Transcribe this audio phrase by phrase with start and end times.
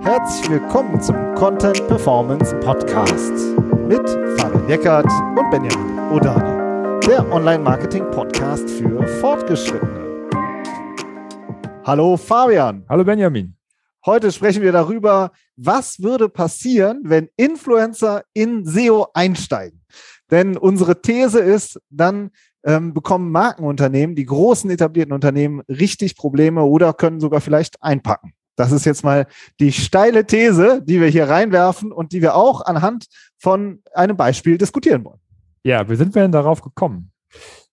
[0.00, 3.32] Herzlich willkommen zum Content Performance Podcast
[3.88, 4.06] mit
[4.38, 10.28] Fabian Eckert und Benjamin Odani, der Online-Marketing-Podcast für Fortgeschrittene.
[11.84, 12.84] Hallo Fabian.
[12.88, 13.56] Hallo Benjamin.
[14.04, 19.82] Heute sprechen wir darüber, was würde passieren, wenn Influencer in SEO einsteigen.
[20.30, 22.30] Denn unsere These ist, dann
[22.64, 28.32] ähm, bekommen Markenunternehmen, die großen etablierten Unternehmen, richtig Probleme oder können sogar vielleicht einpacken.
[28.56, 29.26] Das ist jetzt mal
[29.60, 33.06] die steile These, die wir hier reinwerfen und die wir auch anhand
[33.36, 35.20] von einem Beispiel diskutieren wollen.
[35.64, 37.10] Ja, wie sind wir denn darauf gekommen?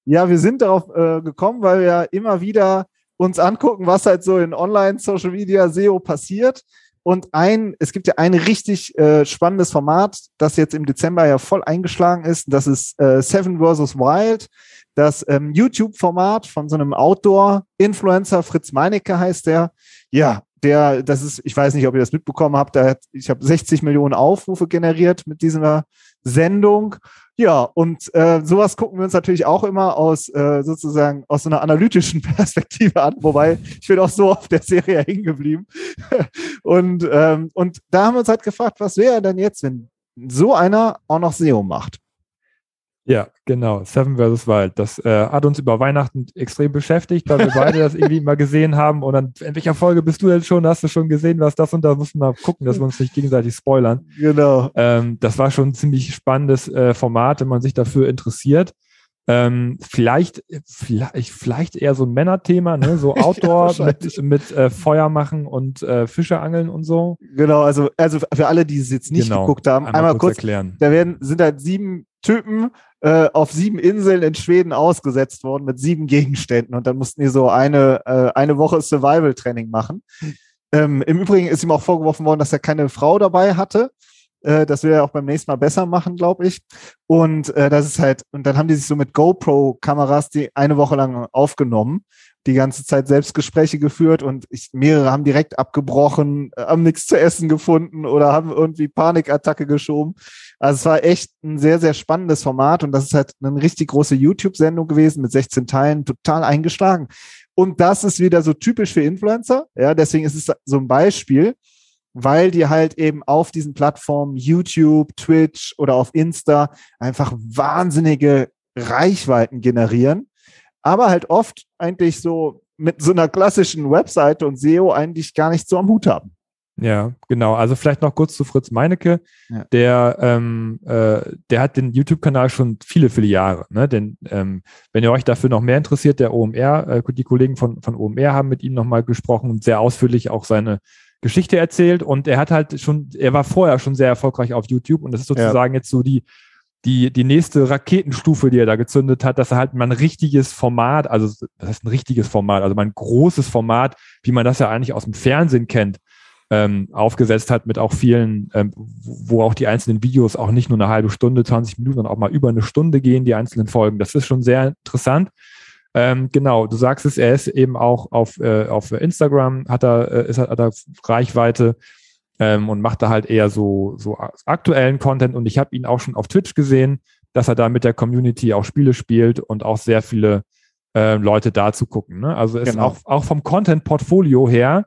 [0.06, 4.40] Ja, wir sind darauf äh, gekommen, weil wir immer wieder uns angucken, was halt so
[4.40, 6.64] in Online, Social Media, SEO passiert.
[7.04, 11.38] Und ein, es gibt ja ein richtig äh, spannendes Format, das jetzt im Dezember ja
[11.38, 12.46] voll eingeschlagen ist.
[12.52, 13.96] Das ist äh, Seven vs.
[13.96, 14.48] Wild,
[14.96, 19.72] das ähm, YouTube-Format von so einem Outdoor-Influencer, Fritz Meinecke heißt der.
[20.12, 23.30] Ja, der, das ist, ich weiß nicht, ob ihr das mitbekommen habt, der hat, ich
[23.30, 25.86] habe 60 Millionen Aufrufe generiert mit dieser
[26.24, 26.96] Sendung.
[27.38, 31.50] Ja, und äh, sowas gucken wir uns natürlich auch immer aus äh, sozusagen aus so
[31.50, 35.66] einer analytischen Perspektive an, wobei ich bin auch so auf der Serie hängen geblieben.
[36.64, 39.90] und, ähm, und da haben wir uns halt gefragt, was wäre denn jetzt, wenn
[40.28, 42.01] so einer auch noch SEO macht?
[43.06, 43.84] Ja, genau.
[43.84, 44.48] Seven vs.
[44.48, 44.74] Wild.
[44.78, 48.76] Das äh, hat uns über Weihnachten extrem beschäftigt, weil wir beide das irgendwie mal gesehen
[48.76, 49.02] haben.
[49.02, 50.68] Und dann, in welcher Folge bist du denn schon?
[50.68, 53.14] Hast du schon gesehen, was das und da mussten wir gucken, dass wir uns nicht
[53.14, 54.06] gegenseitig spoilern.
[54.20, 54.70] Genau.
[54.76, 58.74] Ähm, das war schon ein ziemlich spannendes äh, Format, wenn man sich dafür interessiert.
[59.28, 62.98] Ähm, vielleicht, vielleicht, vielleicht eher so ein Männerthema, ne?
[62.98, 67.18] so Outdoor ja, mit, mit äh, Feuer machen und äh, Fische angeln und so.
[67.36, 69.42] Genau, also, also für alle, die es jetzt nicht genau.
[69.42, 70.76] geguckt haben, einmal, einmal kurz, kurz erklären.
[70.80, 75.80] Da werden, sind halt sieben Typen äh, auf sieben Inseln in Schweden ausgesetzt worden mit
[75.80, 80.04] sieben Gegenständen und dann mussten die so eine, äh, eine Woche Survival-Training machen.
[80.72, 83.92] Ähm, Im Übrigen ist ihm auch vorgeworfen worden, dass er keine Frau dabei hatte.
[84.42, 86.60] Äh, das will er auch beim nächsten Mal besser machen, glaube ich.
[87.08, 90.78] Und äh, das ist halt, und dann haben die sich so mit GoPro-Kameras die eine
[90.78, 92.06] Woche lang aufgenommen,
[92.48, 97.20] die ganze Zeit Selbstgespräche geführt und ich, mehrere haben direkt abgebrochen, äh, haben nichts zu
[97.20, 100.16] essen gefunden oder haben irgendwie Panikattacke geschoben.
[100.60, 103.90] Also es war echt ein sehr, sehr spannendes Format und das ist halt eine richtig
[103.90, 107.08] große YouTube-Sendung gewesen mit 16 Teilen, total eingeschlagen.
[107.54, 109.68] Und das ist wieder so typisch für Influencer.
[109.76, 111.56] Ja, deswegen ist es so ein Beispiel
[112.14, 119.62] weil die halt eben auf diesen Plattformen YouTube, Twitch oder auf Insta einfach wahnsinnige Reichweiten
[119.62, 120.30] generieren,
[120.82, 125.68] aber halt oft eigentlich so mit so einer klassischen Webseite und SEO eigentlich gar nicht
[125.70, 126.36] so am Hut haben.
[126.82, 127.54] Ja, genau.
[127.54, 129.22] Also vielleicht noch kurz zu Fritz Meinecke.
[129.50, 129.66] Ja.
[129.72, 131.20] Der, ähm, äh,
[131.52, 133.68] der hat den YouTube-Kanal schon viele, viele Jahre.
[133.70, 133.88] Ne?
[133.88, 137.82] Denn ähm, wenn ihr euch dafür noch mehr interessiert, der OMR, äh, die Kollegen von,
[137.84, 140.80] von OMR haben mit ihm nochmal gesprochen und sehr ausführlich auch seine
[141.22, 145.04] Geschichte erzählt und er hat halt schon, er war vorher schon sehr erfolgreich auf YouTube
[145.04, 145.78] und das ist sozusagen ja.
[145.80, 146.24] jetzt so die,
[146.84, 150.52] die, die nächste Raketenstufe, die er da gezündet hat, dass er halt mal ein richtiges
[150.52, 151.28] Format, also
[151.58, 154.94] das heißt ein richtiges Format, also mal ein großes Format, wie man das ja eigentlich
[154.94, 155.98] aus dem Fernsehen kennt,
[156.50, 160.78] ähm, aufgesetzt hat mit auch vielen, ähm, wo auch die einzelnen Videos auch nicht nur
[160.78, 164.00] eine halbe Stunde, 20 Minuten, sondern auch mal über eine Stunde gehen, die einzelnen Folgen.
[164.00, 165.30] Das ist schon sehr interessant.
[165.94, 170.12] Ähm, genau, du sagst es, er ist eben auch auf, äh, auf Instagram, hat er,
[170.12, 170.72] äh, ist, hat er
[171.04, 171.76] Reichweite
[172.40, 175.36] ähm, und macht da halt eher so, so aktuellen Content.
[175.36, 177.02] Und ich habe ihn auch schon auf Twitch gesehen,
[177.34, 180.44] dass er da mit der Community auch Spiele spielt und auch sehr viele
[180.96, 182.20] äh, Leute da zu gucken.
[182.20, 182.36] Ne?
[182.36, 182.88] Also ist genau.
[182.88, 184.86] auch, auch vom Content-Portfolio her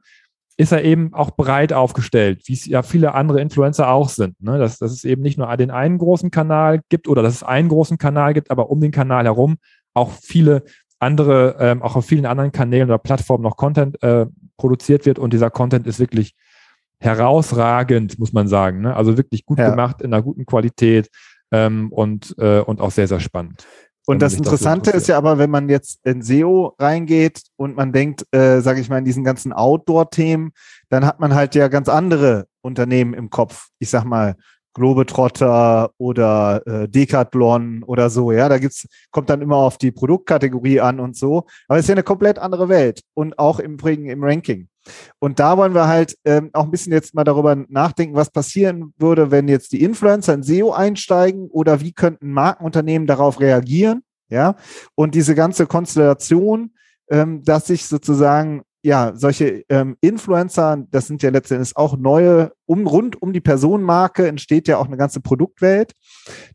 [0.56, 4.40] ist er eben auch breit aufgestellt, wie es ja viele andere Influencer auch sind.
[4.40, 4.58] Ne?
[4.58, 7.68] Dass, dass es eben nicht nur den einen großen Kanal gibt oder dass es einen
[7.68, 9.56] großen Kanal gibt, aber um den Kanal herum
[9.94, 10.64] auch viele
[11.04, 14.26] andere, ähm, auch auf vielen anderen Kanälen oder Plattformen noch Content äh,
[14.56, 16.34] produziert wird und dieser Content ist wirklich
[16.98, 18.80] herausragend, muss man sagen.
[18.80, 18.96] Ne?
[18.96, 19.70] Also wirklich gut ja.
[19.70, 21.10] gemacht, in einer guten Qualität
[21.52, 23.66] ähm, und, äh, und auch sehr, sehr spannend.
[24.06, 27.92] Und das Interessante das ist ja aber, wenn man jetzt in SEO reingeht und man
[27.92, 30.52] denkt, äh, sage ich mal, in diesen ganzen Outdoor-Themen,
[30.90, 33.68] dann hat man halt ja ganz andere Unternehmen im Kopf.
[33.78, 34.36] Ich sag mal,
[34.74, 40.80] Globetrotter oder äh, Decathlon oder so, ja, da gibt's, kommt dann immer auf die Produktkategorie
[40.80, 44.24] an und so, aber es ist ja eine komplett andere Welt und auch im im
[44.24, 44.68] Ranking.
[45.18, 48.92] Und da wollen wir halt ähm, auch ein bisschen jetzt mal darüber nachdenken, was passieren
[48.98, 54.56] würde, wenn jetzt die Influencer in SEO einsteigen oder wie könnten Markenunternehmen darauf reagieren, ja,
[54.94, 56.74] und diese ganze Konstellation,
[57.08, 62.86] ähm, dass sich sozusagen ja, solche ähm, Influencer, das sind ja letztendlich auch neue, um,
[62.86, 65.92] rund um die Personenmarke entsteht ja auch eine ganze Produktwelt.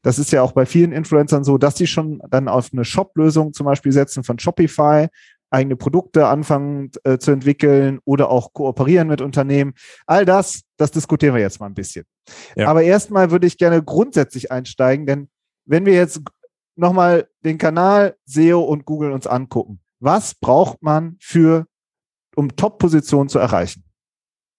[0.03, 3.53] Das ist ja auch bei vielen Influencern so, dass die schon dann auf eine Shop-Lösung
[3.53, 5.07] zum Beispiel setzen von Shopify,
[5.49, 9.73] eigene Produkte anfangen äh, zu entwickeln oder auch kooperieren mit Unternehmen.
[10.05, 12.05] All das, das diskutieren wir jetzt mal ein bisschen.
[12.55, 12.67] Ja.
[12.67, 15.29] Aber erstmal würde ich gerne grundsätzlich einsteigen, denn
[15.65, 16.21] wenn wir jetzt
[16.75, 21.65] nochmal den Kanal SEO und Google uns angucken, was braucht man für,
[22.39, 23.83] um Top-Positionen zu erreichen?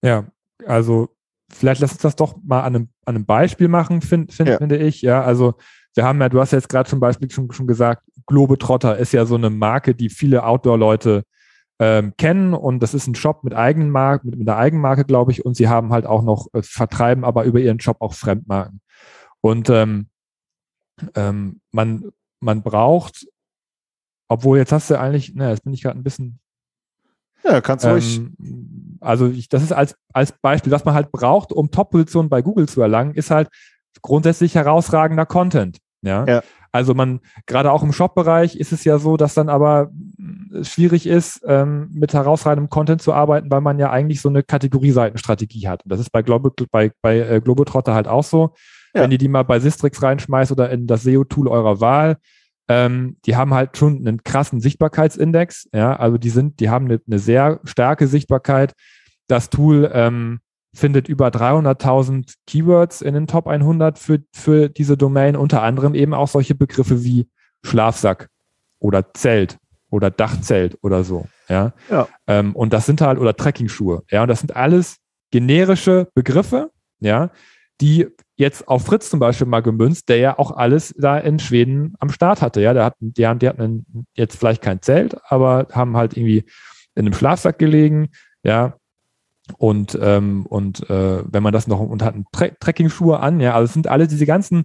[0.02, 0.26] Ja,
[0.66, 1.08] also
[1.50, 4.58] vielleicht lass uns das doch mal an einem, an einem Beispiel machen, find, find, ja.
[4.58, 5.02] finde ich.
[5.02, 5.54] Ja, also
[5.94, 9.26] wir haben ja, du hast jetzt gerade zum Beispiel schon, schon gesagt, Globetrotter ist ja
[9.26, 11.24] so eine Marke, die viele Outdoor-Leute
[11.80, 15.44] ähm, kennen und das ist ein Shop mit Eigenmarke, mit, mit einer Eigenmarke, glaube ich,
[15.44, 18.80] und sie haben halt auch noch, äh, vertreiben aber über ihren Shop auch Fremdmarken.
[19.40, 20.08] Und ähm,
[21.14, 22.10] ähm, man,
[22.40, 23.26] man braucht,
[24.28, 26.38] obwohl jetzt hast du eigentlich, naja, jetzt bin ich gerade ein bisschen
[27.44, 28.20] ja, kannst du ähm, ruhig.
[29.00, 32.68] Also ich, das ist als, als Beispiel, was man halt braucht, um Top-Positionen bei Google
[32.68, 33.48] zu erlangen, ist halt
[34.02, 35.78] grundsätzlich herausragender Content.
[36.02, 36.24] Ja.
[36.26, 36.42] ja.
[36.72, 39.90] Also man, gerade auch im Shop-Bereich ist es ja so, dass dann aber
[40.52, 44.42] äh, schwierig ist, ähm, mit herausragendem Content zu arbeiten, weil man ja eigentlich so eine
[44.42, 45.82] Kategorieseitenstrategie hat.
[45.84, 48.54] Und das ist bei, Globe, bei, bei äh, Globetrotter halt auch so.
[48.94, 49.02] Ja.
[49.02, 52.18] Wenn ihr die mal bei Sistrix reinschmeißt oder in das SEO-Tool eurer Wahl,
[52.70, 55.68] ähm, die haben halt schon einen krassen Sichtbarkeitsindex.
[55.72, 58.74] Ja, also die sind, die haben eine, eine sehr starke Sichtbarkeit.
[59.26, 60.38] Das Tool ähm,
[60.72, 66.14] findet über 300.000 Keywords in den Top 100 für, für diese Domain, unter anderem eben
[66.14, 67.28] auch solche Begriffe wie
[67.64, 68.28] Schlafsack
[68.78, 69.58] oder Zelt
[69.90, 71.26] oder Dachzelt oder so.
[71.48, 71.72] Ja.
[71.90, 72.06] ja.
[72.28, 74.04] Ähm, und das sind halt, oder Trekkingschuhe.
[74.12, 74.98] Ja, und das sind alles
[75.32, 76.70] generische Begriffe,
[77.00, 77.30] ja,
[77.80, 78.06] die
[78.40, 82.10] jetzt auf Fritz zum Beispiel mal gemünzt, der ja auch alles da in Schweden am
[82.10, 82.60] Start hatte.
[82.60, 86.44] Ja, der hat, die, die hatten jetzt vielleicht kein Zelt, aber haben halt irgendwie
[86.94, 88.08] in einem Schlafsack gelegen,
[88.42, 88.76] ja.
[89.58, 93.64] Und, ähm, und äh, wenn man das noch und hat Tre Trekking-Schuhe an, ja, also
[93.64, 94.64] es sind alle diese ganzen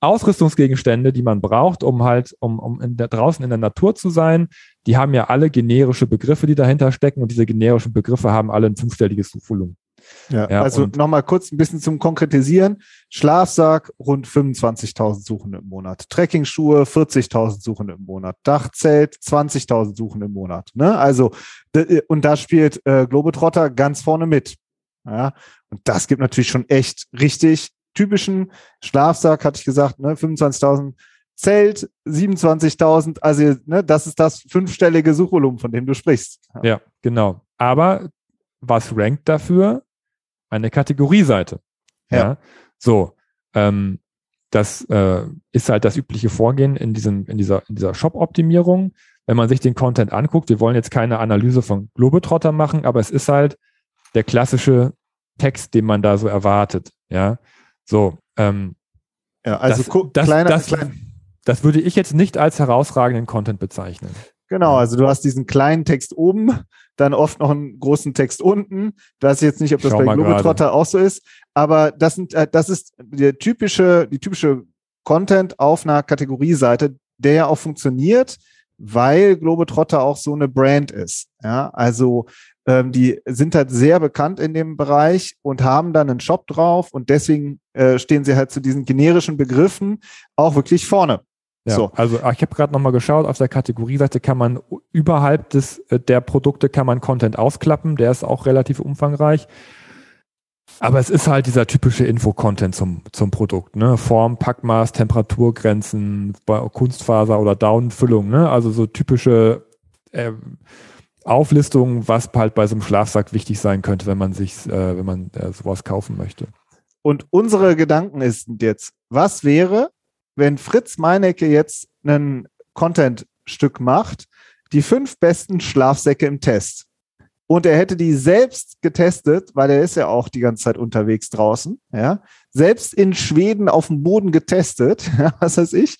[0.00, 4.10] Ausrüstungsgegenstände, die man braucht, um halt, um, um in der, draußen in der Natur zu
[4.10, 4.48] sein,
[4.86, 8.66] die haben ja alle generische Begriffe, die dahinter stecken und diese generischen Begriffe haben alle
[8.66, 9.76] ein fünfstelliges Suchvolumen.
[10.28, 12.82] Ja, ja also nochmal kurz ein bisschen zum Konkretisieren.
[13.10, 16.08] Schlafsack rund 25.000 Suchende im Monat.
[16.08, 18.36] Trekkingschuhe 40.000 Suchende im Monat.
[18.42, 20.70] Dachzelt 20.000 Suchende im Monat.
[20.74, 20.96] Ne?
[20.96, 21.32] Also,
[22.08, 24.56] und da spielt äh, Globetrotter ganz vorne mit.
[25.04, 25.34] Ja,
[25.70, 28.50] und das gibt natürlich schon echt richtig typischen
[28.82, 30.14] Schlafsack, hatte ich gesagt, ne?
[30.14, 30.94] 25.000
[31.36, 36.40] Zelt 27.000, also ne, das ist das fünfstellige Suchvolumen, von dem du sprichst.
[36.54, 37.42] Ja, ja genau.
[37.58, 38.08] Aber
[38.62, 39.82] was rankt dafür?
[40.50, 41.60] Eine Kategorieseite.
[42.10, 42.18] Ja.
[42.18, 42.38] ja.
[42.78, 43.16] So,
[43.54, 44.00] ähm,
[44.50, 48.92] das äh, ist halt das übliche Vorgehen in diesem, in dieser, in dieser Shop-Optimierung.
[49.26, 53.00] Wenn man sich den Content anguckt, wir wollen jetzt keine Analyse von Globetrotter machen, aber
[53.00, 53.58] es ist halt
[54.14, 54.92] der klassische
[55.38, 56.92] Text, den man da so erwartet.
[57.08, 57.38] Ja,
[57.84, 58.18] so.
[58.36, 58.76] Ähm,
[59.44, 61.12] ja, also das, das, kleiner, das, klein.
[61.44, 64.10] das würde ich jetzt nicht als herausragenden Content bezeichnen.
[64.48, 66.60] Genau, also du hast diesen kleinen Text oben,
[66.96, 68.94] dann oft noch einen großen Text unten.
[68.96, 71.22] Ich weiß jetzt nicht, ob das Schau bei Globetrotter auch so ist,
[71.54, 74.62] aber das sind, äh, das ist der typische, die typische
[75.04, 78.36] Content auf einer Kategorieseite, der ja auch funktioniert,
[78.78, 81.28] weil Globetrotter auch so eine Brand ist.
[81.42, 82.26] Ja, also
[82.66, 86.92] ähm, die sind halt sehr bekannt in dem Bereich und haben dann einen Shop drauf
[86.92, 90.00] und deswegen äh, stehen sie halt zu diesen generischen Begriffen
[90.34, 91.20] auch wirklich vorne.
[91.66, 91.90] Ja, so.
[91.94, 94.60] Also ich habe gerade nochmal geschaut, auf der Kategorieseite kann man
[94.92, 99.48] überhalb des, äh, der Produkte kann man Content ausklappen, der ist auch relativ umfangreich.
[100.78, 103.96] Aber es ist halt dieser typische Info-Content zum, zum Produkt, ne?
[103.96, 106.34] Form, Packmaß, Temperaturgrenzen,
[106.72, 108.48] Kunstfaser oder Downfüllung, ne?
[108.50, 109.66] Also so typische
[110.12, 110.32] äh,
[111.24, 115.06] Auflistungen, was halt bei so einem Schlafsack wichtig sein könnte, wenn man sich, äh, wenn
[115.06, 116.46] man äh, sowas kaufen möchte.
[117.02, 119.90] Und unsere Gedanken ist jetzt, was wäre,
[120.36, 124.26] wenn Fritz Meinecke jetzt ein Content-Stück macht,
[124.72, 126.86] die fünf besten Schlafsäcke im Test.
[127.48, 131.30] Und er hätte die selbst getestet, weil er ist ja auch die ganze Zeit unterwegs
[131.30, 135.98] draußen, ja, selbst in Schweden auf dem Boden getestet, was weiß ich,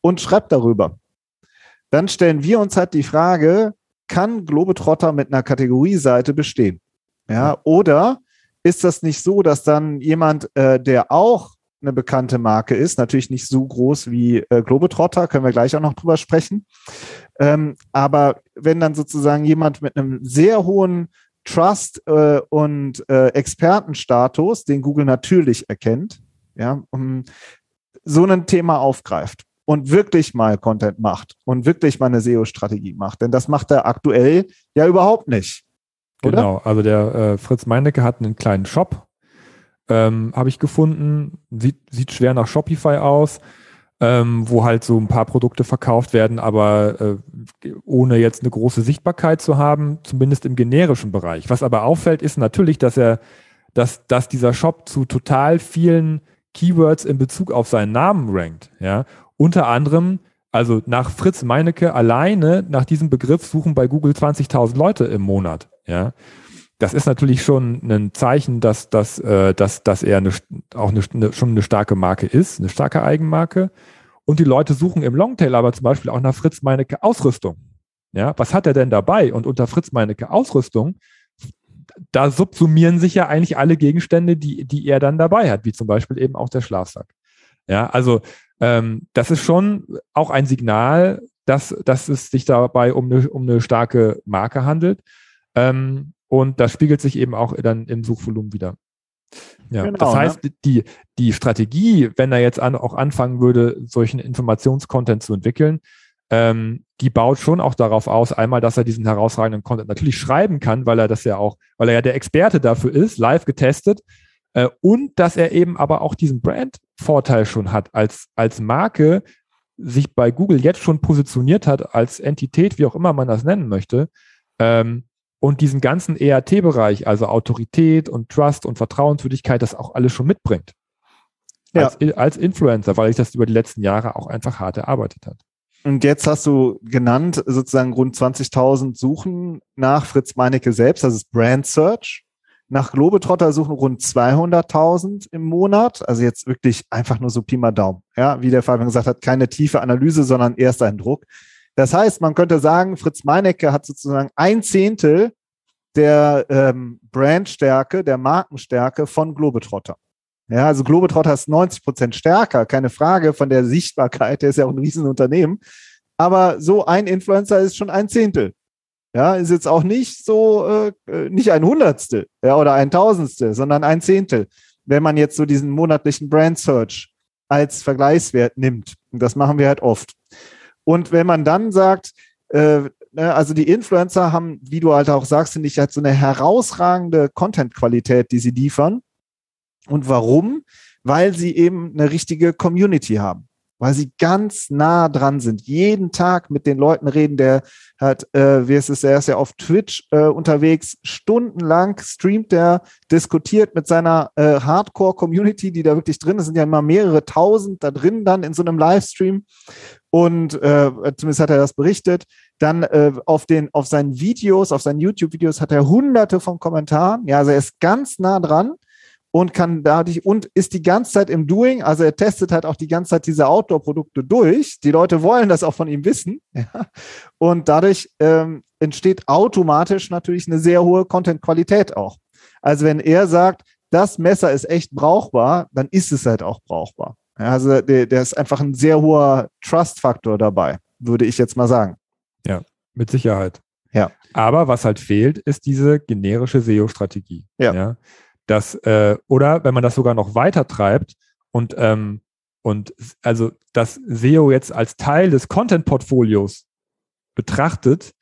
[0.00, 0.98] und schreibt darüber.
[1.90, 3.74] Dann stellen wir uns halt die Frage,
[4.08, 6.80] kann Globetrotter mit einer Kategorieseite bestehen?
[7.28, 8.20] Ja, oder
[8.64, 12.98] ist das nicht so, dass dann jemand, äh, der auch eine bekannte Marke ist.
[12.98, 16.66] Natürlich nicht so groß wie äh, Globetrotter, können wir gleich auch noch drüber sprechen.
[17.38, 21.08] Ähm, aber wenn dann sozusagen jemand mit einem sehr hohen
[21.44, 26.20] Trust äh, und äh, Expertenstatus, den Google natürlich erkennt,
[26.54, 27.24] ja, um,
[28.04, 33.22] so ein Thema aufgreift und wirklich mal Content macht und wirklich mal eine SEO-Strategie macht.
[33.22, 35.64] Denn das macht er aktuell ja überhaupt nicht.
[36.24, 36.36] Oder?
[36.36, 39.06] Genau, also der äh, Fritz Meinecke hat einen kleinen Shop,
[39.88, 41.38] ähm, habe ich gefunden.
[41.50, 43.40] Sieht, sieht schwer nach Shopify aus.
[44.00, 47.18] ähm, wo halt so ein paar Produkte verkauft werden, aber
[47.64, 51.50] äh, ohne jetzt eine große Sichtbarkeit zu haben, zumindest im generischen Bereich.
[51.50, 53.18] Was aber auffällt, ist natürlich, dass er,
[53.74, 56.20] dass, dass dieser Shop zu total vielen
[56.54, 58.70] Keywords in Bezug auf seinen Namen rankt.
[58.78, 59.04] Ja,
[59.36, 60.20] unter anderem,
[60.52, 65.68] also nach Fritz Meinecke alleine nach diesem Begriff suchen bei Google 20.000 Leute im Monat.
[65.86, 66.12] Ja,
[66.78, 70.30] das ist natürlich schon ein Zeichen, dass, dass, äh, dass, dass er eine,
[70.74, 73.70] auch eine, eine, schon eine starke Marke ist, eine starke Eigenmarke.
[74.24, 77.56] Und die Leute suchen im Longtail aber zum Beispiel auch nach Fritz Meinecke Ausrüstung.
[78.12, 79.32] Ja, was hat er denn dabei?
[79.32, 80.96] Und unter Fritz Meinecke Ausrüstung,
[82.12, 85.86] da subsumieren sich ja eigentlich alle Gegenstände, die, die er dann dabei hat, wie zum
[85.86, 87.12] Beispiel eben auch der Schlafsack.
[87.66, 88.20] Ja, also
[88.60, 93.42] ähm, das ist schon auch ein Signal, dass, dass es sich dabei um eine, um
[93.42, 95.00] eine starke Marke handelt.
[95.54, 98.74] Ähm, und das spiegelt sich eben auch dann im Suchvolumen wieder.
[99.70, 100.50] Ja, genau, das heißt, ne?
[100.64, 100.84] die,
[101.18, 105.80] die Strategie, wenn er jetzt an, auch anfangen würde, solchen Informationscontent zu entwickeln,
[106.30, 110.60] ähm, die baut schon auch darauf aus, einmal, dass er diesen herausragenden Content natürlich schreiben
[110.60, 114.02] kann, weil er das ja auch, weil er ja der Experte dafür ist, live getestet,
[114.54, 119.22] äh, und dass er eben aber auch diesen Brand-Vorteil schon hat, als, als Marke
[119.76, 123.68] sich bei Google jetzt schon positioniert hat, als Entität, wie auch immer man das nennen
[123.68, 124.08] möchte,
[124.58, 125.04] ähm,
[125.40, 130.72] und diesen ganzen ERT-Bereich, also Autorität und Trust und Vertrauenswürdigkeit, das auch alles schon mitbringt.
[131.74, 131.84] Ja.
[131.84, 135.38] Als, als Influencer, weil ich das über die letzten Jahre auch einfach hart erarbeitet hat.
[135.84, 141.30] Und jetzt hast du genannt, sozusagen rund 20.000 Suchen nach Fritz Meinecke selbst, das ist
[141.30, 142.24] Brand Search.
[142.70, 146.06] Nach Globetrotter suchen rund 200.000 im Monat.
[146.06, 148.02] Also jetzt wirklich einfach nur so Pi mal Daumen.
[148.14, 151.24] Ja, wie der Fabian gesagt hat, keine tiefe Analyse, sondern Ersteindruck.
[151.78, 155.32] Das heißt, man könnte sagen, Fritz Meinecke hat sozusagen ein Zehntel
[155.94, 159.94] der ähm, Brandstärke, der Markenstärke von Globetrotter.
[160.48, 164.66] Ja, also Globetrotter ist 90 Prozent stärker, keine Frage von der Sichtbarkeit, der ist ja
[164.66, 165.60] auch ein Riesenunternehmen.
[166.16, 168.54] Aber so ein Influencer ist schon ein Zehntel.
[169.14, 173.84] Ja, ist jetzt auch nicht so, äh, nicht ein Hundertstel ja, oder ein Tausendstel, sondern
[173.84, 174.48] ein Zehntel.
[174.84, 177.14] Wenn man jetzt so diesen monatlichen Brand Search
[177.48, 178.94] als Vergleichswert nimmt.
[179.12, 180.14] Und das machen wir halt oft.
[180.88, 182.12] Und wenn man dann sagt,
[182.48, 186.00] äh, ne, also die Influencer haben, wie du halt auch sagst, finde ich, halt so
[186.00, 189.02] eine herausragende Content-Qualität, die sie liefern.
[189.86, 190.62] Und warum?
[191.02, 193.47] Weil sie eben eine richtige Community haben
[193.78, 197.36] weil sie ganz nah dran sind, jeden Tag mit den Leuten reden.
[197.36, 197.62] Der
[198.00, 202.82] hat, äh, wie ist es, er ist ja auf Twitch äh, unterwegs, stundenlang streamt er,
[203.10, 207.82] diskutiert mit seiner äh, Hardcore-Community, die da wirklich drin ist, sind ja immer mehrere tausend
[207.82, 209.44] da drin dann in so einem Livestream.
[210.10, 212.24] Und äh, zumindest hat er das berichtet.
[212.58, 217.26] Dann äh, auf den, auf seinen Videos, auf seinen YouTube-Videos hat er hunderte von Kommentaren.
[217.26, 218.72] Ja, also er ist ganz nah dran
[219.30, 222.76] und kann dadurch und ist die ganze Zeit im Doing, also er testet halt auch
[222.76, 224.80] die ganze Zeit diese Outdoor-Produkte durch.
[224.80, 226.40] Die Leute wollen das auch von ihm wissen.
[226.54, 226.86] Ja.
[227.38, 232.16] Und dadurch ähm, entsteht automatisch natürlich eine sehr hohe Content-Qualität auch.
[232.62, 237.14] Also wenn er sagt, das Messer ist echt brauchbar, dann ist es halt auch brauchbar.
[237.38, 241.68] Ja, also der, der ist einfach ein sehr hoher Trust-Faktor dabei, würde ich jetzt mal
[241.68, 241.94] sagen.
[242.44, 242.62] Ja,
[242.94, 243.60] mit Sicherheit.
[243.92, 244.10] Ja.
[244.32, 247.46] Aber was halt fehlt, ist diese generische SEO-Strategie.
[247.56, 247.72] Ja.
[247.72, 247.96] ja
[248.48, 251.14] dass, äh, oder wenn man das sogar noch weiter treibt
[251.52, 252.22] und, ähm,
[252.62, 256.66] und also das SEO jetzt als Teil des Content-Portfolios
[257.34, 258.12] betrachtet,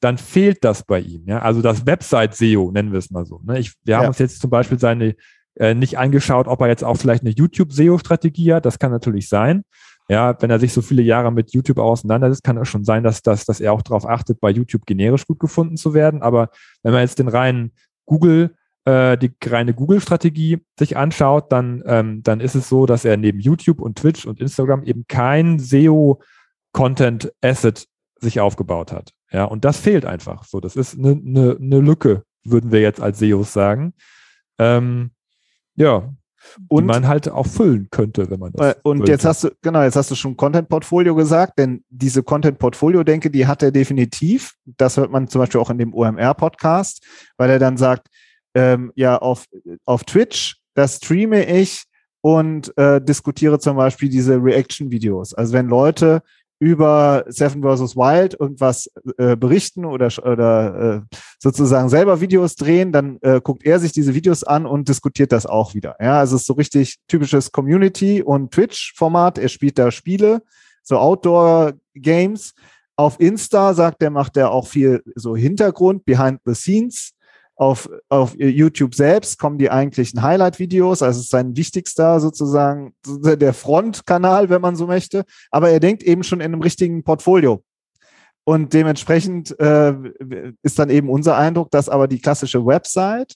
[0.00, 1.26] dann fehlt das bei ihm.
[1.26, 1.40] Ja?
[1.40, 3.40] Also das Website-SEO, nennen wir es mal so.
[3.44, 3.58] Ne?
[3.58, 5.14] Ich, wir haben uns jetzt zum Beispiel seine
[5.56, 8.66] äh, nicht angeschaut, ob er jetzt auch vielleicht eine YouTube-SEO-Strategie hat.
[8.66, 9.62] Das kann natürlich sein.
[10.08, 13.22] Ja, wenn er sich so viele Jahre mit YouTube auseinandersetzt, kann es schon sein, dass,
[13.22, 16.20] dass, dass er auch darauf achtet, bei YouTube generisch gut gefunden zu werden.
[16.20, 16.50] Aber
[16.82, 17.72] wenn man jetzt den reinen
[18.04, 23.16] Google äh, die reine Google-Strategie sich anschaut, dann, ähm, dann ist es so, dass er
[23.16, 27.88] neben YouTube und Twitch und Instagram eben kein SEO-Content-Asset
[28.20, 29.12] sich aufgebaut hat.
[29.30, 30.44] Ja, und das fehlt einfach.
[30.44, 33.94] So, das ist eine ne, ne Lücke, würden wir jetzt als SEOs sagen.
[34.58, 35.10] Ähm,
[35.74, 36.14] ja,
[36.68, 38.74] und man halt auch füllen könnte, wenn man das.
[38.74, 39.12] Äh, und wollte.
[39.12, 43.62] jetzt hast du, genau, jetzt hast du schon Content-Portfolio gesagt, denn diese Content-Portfolio-Denke, die hat
[43.62, 44.54] er definitiv.
[44.64, 47.04] Das hört man zum Beispiel auch in dem OMR-Podcast,
[47.36, 48.08] weil er dann sagt,
[48.54, 49.46] ähm, ja auf,
[49.84, 51.84] auf Twitch, da streame ich
[52.20, 55.34] und äh, diskutiere zum Beispiel diese Reaction-Videos.
[55.34, 56.22] Also wenn Leute
[56.58, 57.96] über Seven vs.
[57.96, 63.78] Wild irgendwas äh, berichten oder, oder äh, sozusagen selber Videos drehen, dann äh, guckt er
[63.80, 65.96] sich diese Videos an und diskutiert das auch wieder.
[66.00, 69.38] Ja, also es ist so richtig typisches Community- und Twitch-Format.
[69.38, 70.42] Er spielt da Spiele,
[70.82, 72.54] so Outdoor-Games.
[72.96, 77.13] Auf Insta sagt er, macht er auch viel so Hintergrund, Behind the Scenes
[77.56, 83.54] auf, auf YouTube selbst kommen die eigentlichen Highlight-Videos, also es ist sein wichtigster sozusagen der
[83.54, 85.24] Frontkanal, wenn man so möchte.
[85.50, 87.62] Aber er denkt eben schon in einem richtigen Portfolio.
[88.44, 89.94] Und dementsprechend äh,
[90.62, 93.34] ist dann eben unser Eindruck, dass aber die klassische Website,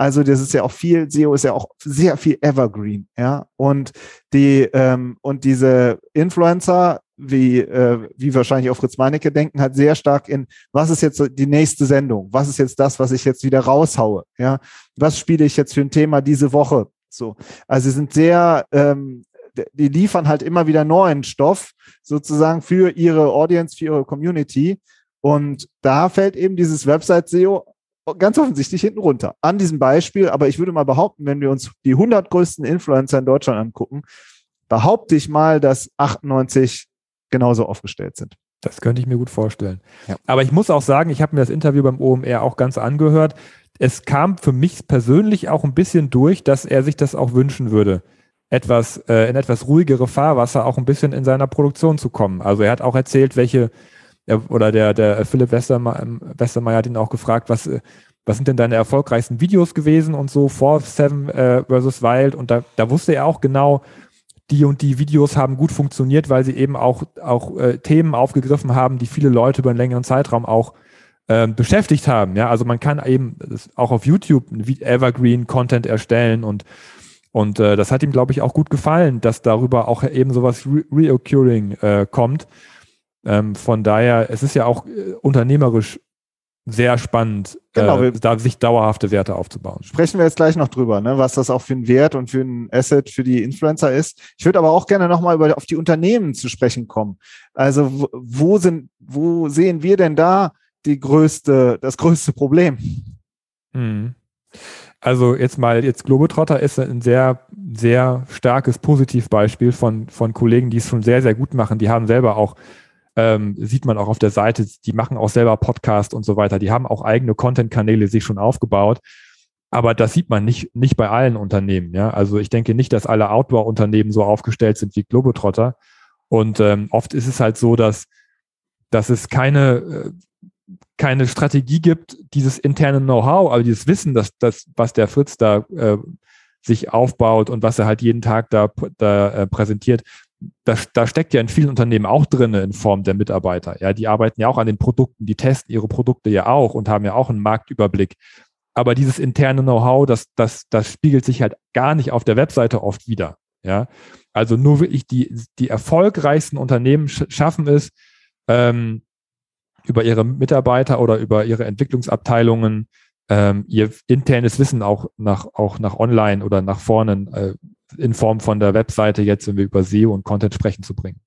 [0.00, 3.46] also das ist ja auch viel, SEO ist ja auch sehr viel Evergreen, ja.
[3.56, 3.90] Und
[4.32, 9.94] die ähm, und diese Influencer, wie, äh, wie wahrscheinlich auch Fritz Meinecke denken, hat sehr
[9.94, 12.30] stark in, was ist jetzt die nächste Sendung?
[12.32, 14.24] Was ist jetzt das, was ich jetzt wieder raushaue?
[14.38, 14.58] Ja,
[14.96, 16.86] was spiele ich jetzt für ein Thema diese Woche?
[17.10, 17.36] So,
[17.68, 19.24] also sie sind sehr ähm,
[19.74, 24.80] die liefern halt immer wieder neuen Stoff sozusagen für ihre Audience, für ihre Community.
[25.20, 27.66] Und da fällt eben dieses Website-SEO
[28.14, 29.34] ganz offensichtlich hinten runter.
[29.40, 33.18] An diesem Beispiel, aber ich würde mal behaupten, wenn wir uns die 100 größten Influencer
[33.18, 34.02] in Deutschland angucken,
[34.68, 36.86] behaupte ich mal, dass 98
[37.30, 38.36] genauso aufgestellt sind.
[38.60, 39.80] Das könnte ich mir gut vorstellen.
[40.06, 40.16] Ja.
[40.26, 43.34] Aber ich muss auch sagen, ich habe mir das Interview beim OMR auch ganz angehört.
[43.78, 47.70] Es kam für mich persönlich auch ein bisschen durch, dass er sich das auch wünschen
[47.70, 48.02] würde
[48.50, 52.42] etwas, äh, in etwas ruhigere Fahrwasser auch ein bisschen in seiner Produktion zu kommen.
[52.42, 53.70] Also er hat auch erzählt, welche,
[54.48, 56.06] oder der, der Philipp Westermeier,
[56.36, 57.80] Westermeier hat ihn auch gefragt, was, äh,
[58.26, 62.50] was sind denn deine erfolgreichsten Videos gewesen und so vor Seven äh, versus Wild und
[62.50, 63.82] da, da wusste er auch genau,
[64.50, 68.74] die und die Videos haben gut funktioniert, weil sie eben auch, auch äh, Themen aufgegriffen
[68.74, 70.74] haben, die viele Leute über einen längeren Zeitraum auch
[71.28, 72.36] äh, beschäftigt haben.
[72.36, 73.36] Ja, also man kann eben
[73.76, 74.46] auch auf YouTube
[74.80, 76.64] Evergreen Content erstellen und
[77.32, 80.66] und äh, das hat ihm, glaube ich, auch gut gefallen, dass darüber auch eben sowas
[80.66, 82.48] Re Reoccurring äh, kommt.
[83.24, 86.00] Ähm, von daher, es ist ja auch äh, unternehmerisch
[86.66, 89.82] sehr spannend, genau, äh, da sich dauerhafte Werte aufzubauen.
[89.82, 92.42] Sprechen wir jetzt gleich noch drüber, ne, was das auch für ein Wert und für
[92.42, 94.20] ein Asset für die Influencer ist.
[94.38, 97.18] Ich würde aber auch gerne nochmal über auf die Unternehmen zu sprechen kommen.
[97.54, 100.52] Also wo sind, wo sehen wir denn da
[100.86, 102.78] die größte, das größte Problem?
[103.72, 104.14] Hm.
[105.00, 110.76] Also jetzt mal, jetzt Globetrotter ist ein sehr, sehr starkes Positivbeispiel von, von Kollegen, die
[110.76, 111.78] es schon sehr, sehr gut machen.
[111.78, 112.54] Die haben selber auch,
[113.16, 116.58] ähm, sieht man auch auf der Seite, die machen auch selber Podcast und so weiter.
[116.58, 119.00] Die haben auch eigene Content-Kanäle sich schon aufgebaut.
[119.70, 121.94] Aber das sieht man nicht, nicht bei allen Unternehmen.
[121.94, 122.10] Ja?
[122.10, 125.76] Also ich denke nicht, dass alle Outdoor-Unternehmen so aufgestellt sind wie Globetrotter.
[126.28, 128.06] Und ähm, oft ist es halt so, dass,
[128.90, 130.10] dass es keine äh,
[131.00, 135.64] keine Strategie gibt, dieses interne Know-how, also dieses Wissen, dass das, was der Fritz da
[135.74, 135.96] äh,
[136.62, 140.02] sich aufbaut und was er halt jeden Tag da, da äh, präsentiert,
[140.64, 143.80] da, da steckt ja in vielen Unternehmen auch drin in Form der Mitarbeiter.
[143.80, 146.88] Ja, die arbeiten ja auch an den Produkten, die testen ihre Produkte ja auch und
[146.88, 148.14] haben ja auch einen Marktüberblick.
[148.74, 152.82] Aber dieses interne Know-how, das, das, das spiegelt sich halt gar nicht auf der Webseite
[152.82, 153.36] oft wieder.
[153.62, 153.88] Ja,
[154.32, 157.90] also nur wirklich die, die erfolgreichsten Unternehmen schaffen es,
[158.48, 159.02] ähm,
[159.84, 162.88] über ihre Mitarbeiter oder über ihre Entwicklungsabteilungen
[163.28, 167.54] ähm, ihr internes Wissen auch nach, auch nach online oder nach vorne äh,
[167.98, 171.20] in Form von der Webseite jetzt, wenn wir über SEO und Content sprechen, zu bringen.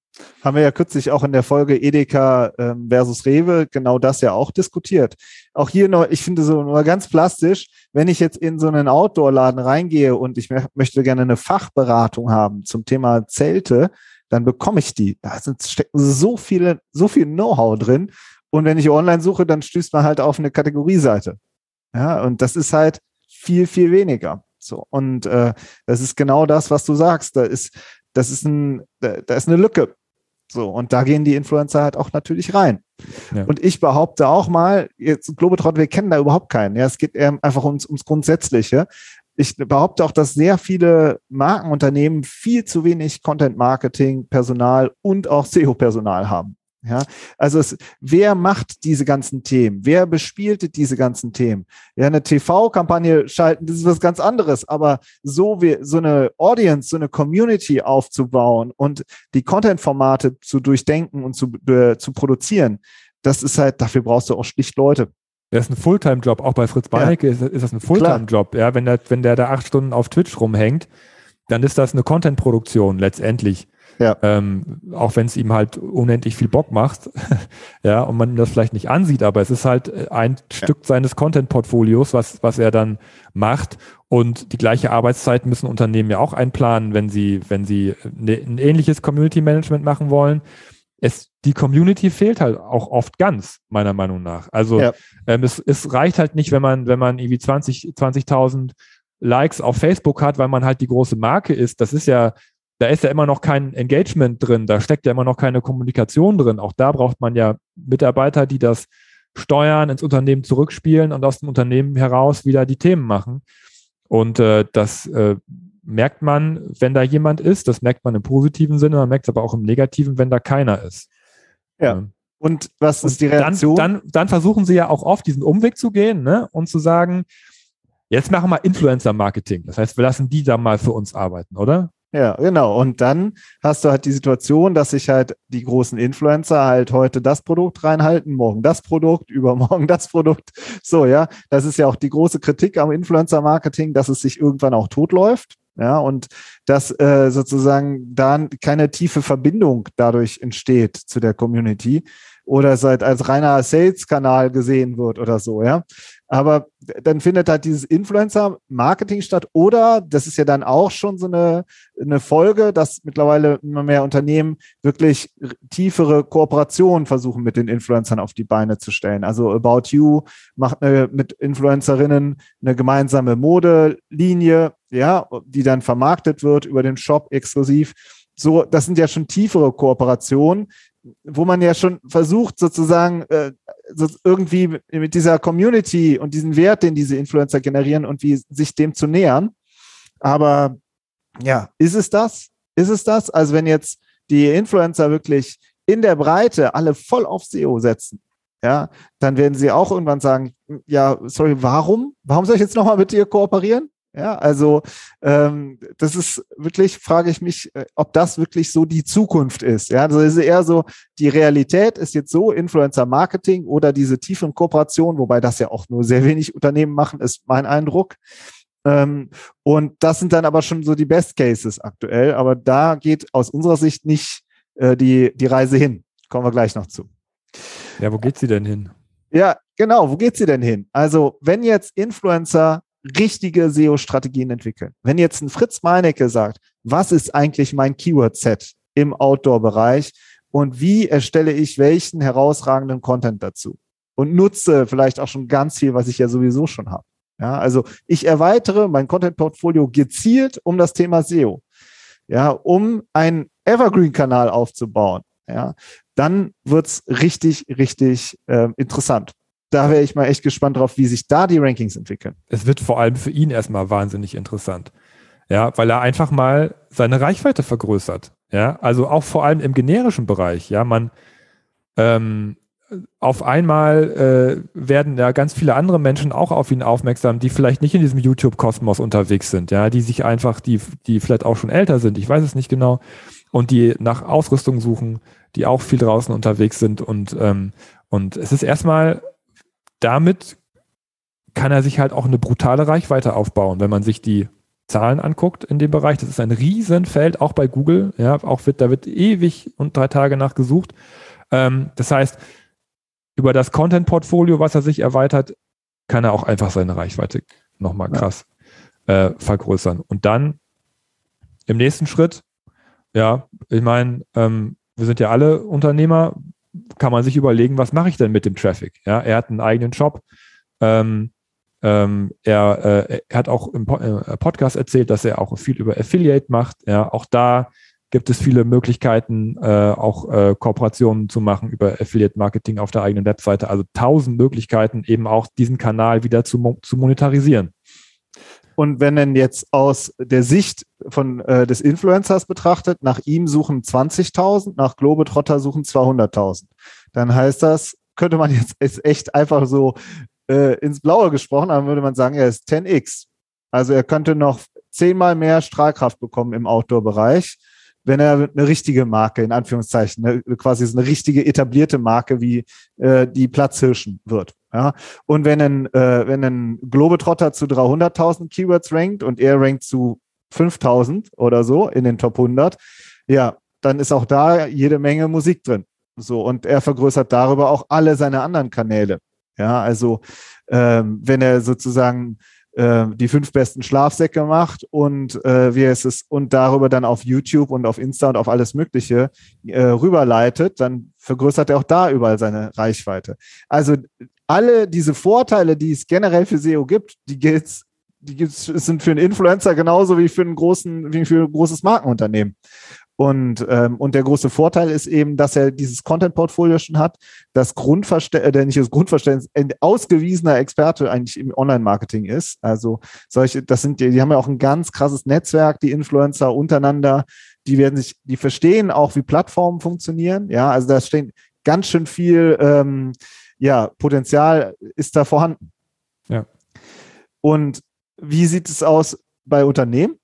[0.44, 4.34] Haben wir ja kürzlich auch in der Folge Edeka ähm, versus Rewe genau das ja
[4.34, 5.16] auch diskutiert.
[5.54, 8.88] Auch hier noch, ich finde so nur ganz plastisch, wenn ich jetzt in so einen
[8.88, 13.90] Outdoor-Laden reingehe und ich möchte gerne eine Fachberatung haben zum Thema Zelte,
[14.30, 15.18] dann bekomme ich die.
[15.22, 18.12] Da sind, stecken so viele, so viel Know-how drin.
[18.52, 21.38] Und wenn ich online suche, dann stößt man halt auf eine Kategorieseite.
[21.96, 24.44] Ja, und das ist halt viel, viel weniger.
[24.66, 24.86] So.
[24.90, 25.54] Und äh,
[25.86, 27.36] das ist genau das, was du sagst.
[27.36, 27.78] Da ist,
[28.14, 29.96] das ist ein, da, da ist eine Lücke.
[30.52, 32.84] So, und da gehen die Influencer halt auch natürlich rein.
[33.34, 33.44] Ja.
[33.46, 36.76] Und ich behaupte auch mal, jetzt Globetrot, wir kennen da überhaupt keinen.
[36.76, 38.88] Ja, es geht einfach ums, ums Grundsätzliche.
[39.36, 45.46] Ich behaupte auch, dass sehr viele Markenunternehmen viel zu wenig Content Marketing, Personal und auch
[45.46, 46.56] SEO-Personal haben.
[46.86, 47.04] Ja,
[47.38, 49.80] also es, wer macht diese ganzen Themen?
[49.84, 51.66] Wer bespielt diese ganzen Themen?
[51.96, 56.90] Ja, eine TV-Kampagne schalten, das ist was ganz anderes, aber so wie, so eine Audience,
[56.90, 62.80] so eine Community aufzubauen und die Content-Formate zu durchdenken und zu, äh, zu produzieren,
[63.22, 65.08] das ist halt, dafür brauchst du auch schlicht Leute.
[65.52, 67.34] Das ist ein Fulltime-Job, auch bei Fritz Beinecke ja.
[67.34, 68.56] ist, ist, das ein Fulltime-Job.
[68.56, 70.90] Ja, wenn der, wenn der da acht Stunden auf Twitch rumhängt,
[71.48, 73.68] dann ist das eine Content-Produktion letztendlich.
[74.00, 74.18] Ja.
[74.22, 77.10] Ähm, auch wenn es ihm halt unendlich viel Bock macht,
[77.84, 80.58] ja, und man das vielleicht nicht ansieht, aber es ist halt äh, ein ja.
[80.58, 82.98] Stück seines Content-Portfolios, was, was er dann
[83.34, 83.78] macht.
[84.10, 88.58] Und die gleiche Arbeitszeit müssen Unternehmen ja auch einplanen, wenn sie, wenn sie ne, ein
[88.58, 90.42] ähnliches Community-Management machen wollen.
[91.00, 94.48] Es, die Community fehlt halt auch oft ganz, meiner Meinung nach.
[94.52, 94.94] Also ja.
[95.28, 98.72] ähm, es, es reicht halt nicht, wenn man, wenn man irgendwie 20, 20.000
[99.20, 101.80] Likes auf Facebook hat, weil man halt die große Marke ist.
[101.82, 102.34] Das ist ja,
[102.80, 106.38] da ist ja immer noch kein Engagement drin, da steckt ja immer noch keine Kommunikation
[106.38, 106.60] drin.
[106.60, 108.88] Auch da braucht man ja Mitarbeiter, die das,
[109.36, 113.42] steuern, ins Unternehmen zurückspielen und aus dem Unternehmen heraus wieder die Themen machen.
[114.08, 115.36] Und äh, das äh,
[115.84, 117.68] merkt man, wenn da jemand ist.
[117.68, 120.40] Das merkt man im positiven Sinne, man merkt es aber auch im negativen, wenn da
[120.40, 121.10] keiner ist.
[121.80, 122.08] Ja.
[122.38, 123.76] Und was ist die Reaktion?
[123.76, 126.48] Dann, dann, dann, versuchen sie ja auch oft diesen Umweg zu gehen ne?
[126.52, 127.24] und zu sagen,
[128.10, 129.64] jetzt machen wir Influencer-Marketing.
[129.66, 131.90] Das heißt, wir lassen die da mal für uns arbeiten, oder?
[132.14, 132.80] Ja, genau.
[132.80, 137.24] Und dann hast du halt die Situation, dass sich halt die großen Influencer halt heute
[137.24, 140.52] das Produkt reinhalten, morgen das Produkt, übermorgen das Produkt.
[140.84, 141.28] So, ja.
[141.50, 145.56] Das ist ja auch die große Kritik am Influencer-Marketing, dass es sich irgendwann auch totläuft.
[145.76, 146.28] Ja, und
[146.68, 152.04] dass äh, sozusagen da keine tiefe Verbindung dadurch entsteht zu der Community
[152.46, 155.84] oder seit als reiner Sales-Kanal gesehen wird oder so, ja.
[156.28, 156.68] Aber
[157.04, 161.66] dann findet halt dieses Influencer-Marketing statt oder das ist ja dann auch schon so eine,
[162.02, 165.32] eine Folge, dass mittlerweile immer mehr Unternehmen wirklich
[165.70, 169.24] tiefere Kooperationen versuchen, mit den Influencern auf die Beine zu stellen.
[169.24, 170.22] Also About You
[170.56, 177.28] macht eine, mit Influencerinnen eine gemeinsame Modelinie, ja, die dann vermarktet wird über den Shop
[177.32, 177.94] exklusiv.
[178.36, 180.72] So, das sind ja schon tiefere Kooperationen,
[181.24, 183.52] wo man ja schon versucht, sozusagen äh,
[183.94, 188.74] so irgendwie mit dieser Community und diesen Wert, den diese Influencer generieren und wie sich
[188.76, 189.52] dem zu nähern.
[190.20, 190.78] Aber
[191.42, 192.50] ja, ist es das?
[192.76, 193.30] Ist es das?
[193.30, 198.22] Also wenn jetzt die Influencer wirklich in der Breite alle voll auf SEO setzen,
[198.64, 198.90] ja,
[199.20, 202.16] dann werden sie auch irgendwann sagen, ja, sorry, warum?
[202.24, 203.90] Warum soll ich jetzt nochmal mit dir kooperieren?
[204.16, 204.84] Ja, also
[205.24, 209.90] ähm, das ist wirklich, frage ich mich, äh, ob das wirklich so die Zukunft ist.
[209.90, 210.84] Ja, also ist eher so,
[211.18, 216.04] die Realität ist jetzt so Influencer-Marketing oder diese tiefen Kooperationen, wobei das ja auch nur
[216.04, 218.16] sehr wenig Unternehmen machen, ist mein Eindruck.
[218.86, 219.32] Ähm,
[219.64, 222.36] und das sind dann aber schon so die Best Cases aktuell.
[222.36, 224.44] Aber da geht aus unserer Sicht nicht
[224.76, 226.04] äh, die, die Reise hin.
[226.30, 227.10] Kommen wir gleich noch zu.
[228.00, 228.90] Ja, wo geht sie denn hin?
[229.32, 230.10] Ja, genau.
[230.10, 230.88] Wo geht sie denn hin?
[230.92, 232.84] Also, wenn jetzt Influencer
[233.18, 234.94] richtige SEO-Strategien entwickeln.
[235.04, 240.12] Wenn jetzt ein Fritz Meinecke sagt, was ist eigentlich mein Keyword-Set im Outdoor-Bereich
[240.52, 243.78] und wie erstelle ich welchen herausragenden Content dazu
[244.16, 247.04] und nutze vielleicht auch schon ganz viel, was ich ja sowieso schon habe.
[247.40, 251.62] Ja, also ich erweitere mein Content-Portfolio gezielt um das Thema SEO.
[252.28, 255.24] Ja, um einen Evergreen-Kanal aufzubauen.
[255.48, 255.76] Ja,
[256.16, 259.34] dann wird's richtig, richtig äh, interessant
[259.74, 262.36] da wäre ich mal echt gespannt drauf, wie sich da die Rankings entwickeln.
[262.48, 264.92] Es wird vor allem für ihn erstmal wahnsinnig interessant.
[265.50, 268.32] Ja, weil er einfach mal seine Reichweite vergrößert.
[268.52, 270.70] Ja, also auch vor allem im generischen Bereich.
[270.70, 271.12] Ja, man
[271.98, 272.58] ähm,
[273.20, 277.82] auf einmal äh, werden ja ganz viele andere Menschen auch auf ihn aufmerksam, die vielleicht
[277.82, 281.70] nicht in diesem YouTube-Kosmos unterwegs sind, ja, die sich einfach, die, die vielleicht auch schon
[281.70, 283.00] älter sind, ich weiß es nicht genau,
[283.52, 285.20] und die nach Ausrüstung suchen,
[285.56, 287.72] die auch viel draußen unterwegs sind und, ähm,
[288.10, 289.22] und es ist erstmal
[290.04, 290.58] damit
[291.54, 294.50] kann er sich halt auch eine brutale Reichweite aufbauen, wenn man sich die
[294.88, 296.18] Zahlen anguckt in dem Bereich.
[296.18, 298.14] Das ist ein Riesenfeld, auch bei Google.
[298.18, 300.94] Ja, auch wird, da wird ewig und drei Tage nachgesucht.
[301.52, 302.38] Ähm, das heißt,
[303.36, 305.56] über das Content-Portfolio, was er sich erweitert,
[306.08, 307.44] kann er auch einfach seine Reichweite
[307.80, 308.46] nochmal krass
[309.08, 310.00] äh, vergrößern.
[310.00, 310.60] Und dann
[311.66, 312.44] im nächsten Schritt,
[313.14, 316.36] ja, ich meine, ähm, wir sind ja alle Unternehmer,
[316.98, 319.00] kann man sich überlegen, was mache ich denn mit dem Traffic?
[319.06, 320.22] Ja, er hat einen eigenen Shop.
[320.82, 321.32] Ähm,
[321.82, 325.98] ähm, er, äh, er, hat auch im äh, Podcast erzählt, dass er auch viel über
[325.98, 326.78] Affiliate macht.
[326.88, 327.70] Ja, auch da
[328.10, 333.02] gibt es viele Möglichkeiten, äh, auch äh, Kooperationen zu machen über Affiliate Marketing auf der
[333.02, 333.70] eigenen Webseite.
[333.70, 337.74] Also tausend Möglichkeiten, eben auch diesen Kanal wieder zu, zu monetarisieren.
[338.76, 343.82] Und wenn denn jetzt aus der Sicht von äh, des Influencers betrachtet, nach ihm suchen
[343.82, 346.66] 20.000, nach Globetrotter suchen 200.000,
[347.12, 349.96] dann heißt das, könnte man jetzt ist echt einfach so
[350.50, 353.26] äh, ins Blaue gesprochen, dann würde man sagen, er ist 10x.
[353.72, 354.60] Also er könnte noch
[354.92, 357.58] zehnmal mehr Strahlkraft bekommen im Outdoor-Bereich,
[358.04, 362.66] wenn er eine richtige Marke, in Anführungszeichen, eine, quasi eine richtige etablierte Marke wie
[362.98, 364.54] äh, die Platzhirschen wird.
[364.74, 364.94] Ja,
[365.28, 370.20] und wenn ein, äh, wenn ein Globetrotter zu 300.000 Keywords rankt und er rankt zu
[370.54, 372.78] 5.000 oder so in den Top 100,
[373.28, 375.86] ja, dann ist auch da jede Menge Musik drin.
[376.16, 379.20] So, und er vergrößert darüber auch alle seine anderen Kanäle.
[379.58, 380.22] Ja, also
[380.68, 382.38] ähm, wenn er sozusagen
[382.74, 387.24] äh, die fünf besten Schlafsäcke macht und äh, wie es ist und darüber dann auf
[387.24, 389.30] YouTube und auf Insta und auf alles Mögliche
[389.68, 393.38] äh, rüberleitet, dann vergrößert er auch da überall seine Reichweite.
[393.70, 393.96] Also
[394.54, 397.86] alle diese Vorteile, die es generell für SEO gibt, die gibt's,
[398.20, 401.82] die gibt's, sind für einen Influencer genauso wie für einen großen, wie für ein großes
[401.82, 402.56] Markenunternehmen.
[403.16, 407.18] Und, ähm, und der große Vorteil ist eben, dass er dieses Content-Portfolio schon hat,
[407.54, 412.58] das Grundverständnis, äh, nicht das Grundverständnis, ein ausgewiesener Experte eigentlich im Online-Marketing ist.
[412.62, 416.54] Also solche, das sind, die, die haben ja auch ein ganz krasses Netzwerk, die Influencer
[416.54, 417.26] untereinander,
[417.66, 420.50] die werden sich, die verstehen auch, wie Plattformen funktionieren.
[420.50, 421.32] Ja, also da stehen
[421.64, 423.14] ganz schön viel, ähm,
[423.64, 425.72] ja, Potenzial ist da vorhanden.
[426.28, 426.46] Ja.
[427.40, 427.80] Und
[428.22, 430.16] wie sieht es aus bei Unternehmen?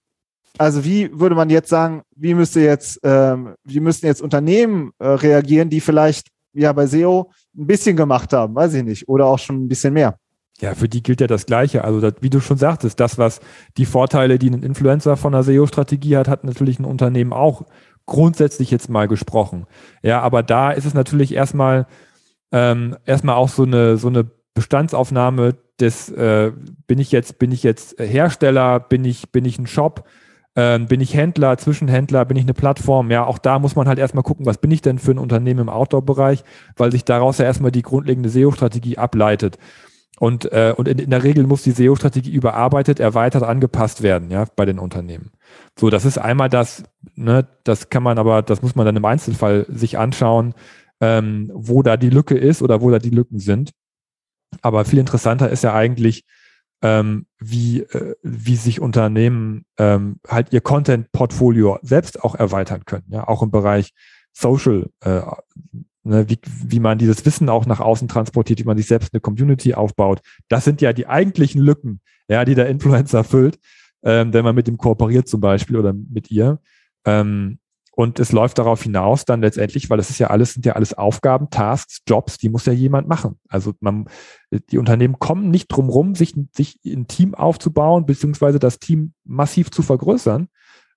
[0.57, 5.07] Also wie würde man jetzt sagen, wie müsste jetzt, ähm, wie müssten jetzt Unternehmen äh,
[5.07, 9.39] reagieren, die vielleicht ja bei SEO ein bisschen gemacht haben, weiß ich nicht, oder auch
[9.39, 10.17] schon ein bisschen mehr?
[10.59, 11.85] Ja, für die gilt ja das Gleiche.
[11.85, 13.39] Also, das, wie du schon sagtest, das, was
[13.77, 17.63] die Vorteile, die ein Influencer von einer SEO-Strategie hat, hat natürlich ein Unternehmen auch
[18.05, 19.65] grundsätzlich jetzt mal gesprochen.
[20.01, 21.87] Ja, aber da ist es natürlich erstmal,
[22.51, 26.51] ähm, erstmal auch so eine, so eine Bestandsaufnahme des, äh,
[26.87, 30.05] bin ich jetzt, bin ich jetzt Hersteller, bin ich, bin ich ein Shop,
[30.55, 33.11] ähm, bin ich Händler, Zwischenhändler, bin ich eine Plattform?
[33.11, 35.61] Ja, auch da muss man halt erstmal gucken, was bin ich denn für ein Unternehmen
[35.61, 36.43] im Outdoor-Bereich,
[36.75, 39.57] weil sich daraus ja erstmal die grundlegende SEO-Strategie ableitet.
[40.19, 44.45] Und, äh, und in, in der Regel muss die SEO-Strategie überarbeitet, erweitert, angepasst werden, ja,
[44.57, 45.31] bei den Unternehmen.
[45.77, 46.83] So, das ist einmal das,
[47.15, 50.55] ne, das kann man aber, das muss man dann im Einzelfall sich anschauen,
[51.01, 53.71] ähm, wo da die Lücke ist oder wo da die Lücken sind.
[54.61, 56.25] Aber viel interessanter ist ja eigentlich,
[56.81, 63.27] ähm, wie, äh, wie sich Unternehmen ähm, halt ihr Content-Portfolio selbst auch erweitern können, ja,
[63.27, 63.93] auch im Bereich
[64.31, 65.21] Social, äh,
[66.03, 69.19] ne, wie, wie man dieses Wissen auch nach außen transportiert, wie man sich selbst eine
[69.19, 70.21] Community aufbaut.
[70.47, 73.59] Das sind ja die eigentlichen Lücken, ja, die der Influencer füllt,
[74.03, 76.59] ähm, wenn man mit ihm kooperiert zum Beispiel oder mit ihr.
[77.05, 77.59] Ähm,
[77.99, 80.93] und es läuft darauf hinaus dann letztendlich, weil das ist ja alles, sind ja alles
[80.93, 83.37] Aufgaben, Tasks, Jobs, die muss ja jemand machen.
[83.49, 84.05] Also man,
[84.51, 89.69] die Unternehmen kommen nicht drum rum, sich, sich ein Team aufzubauen, beziehungsweise das Team massiv
[89.69, 90.47] zu vergrößern,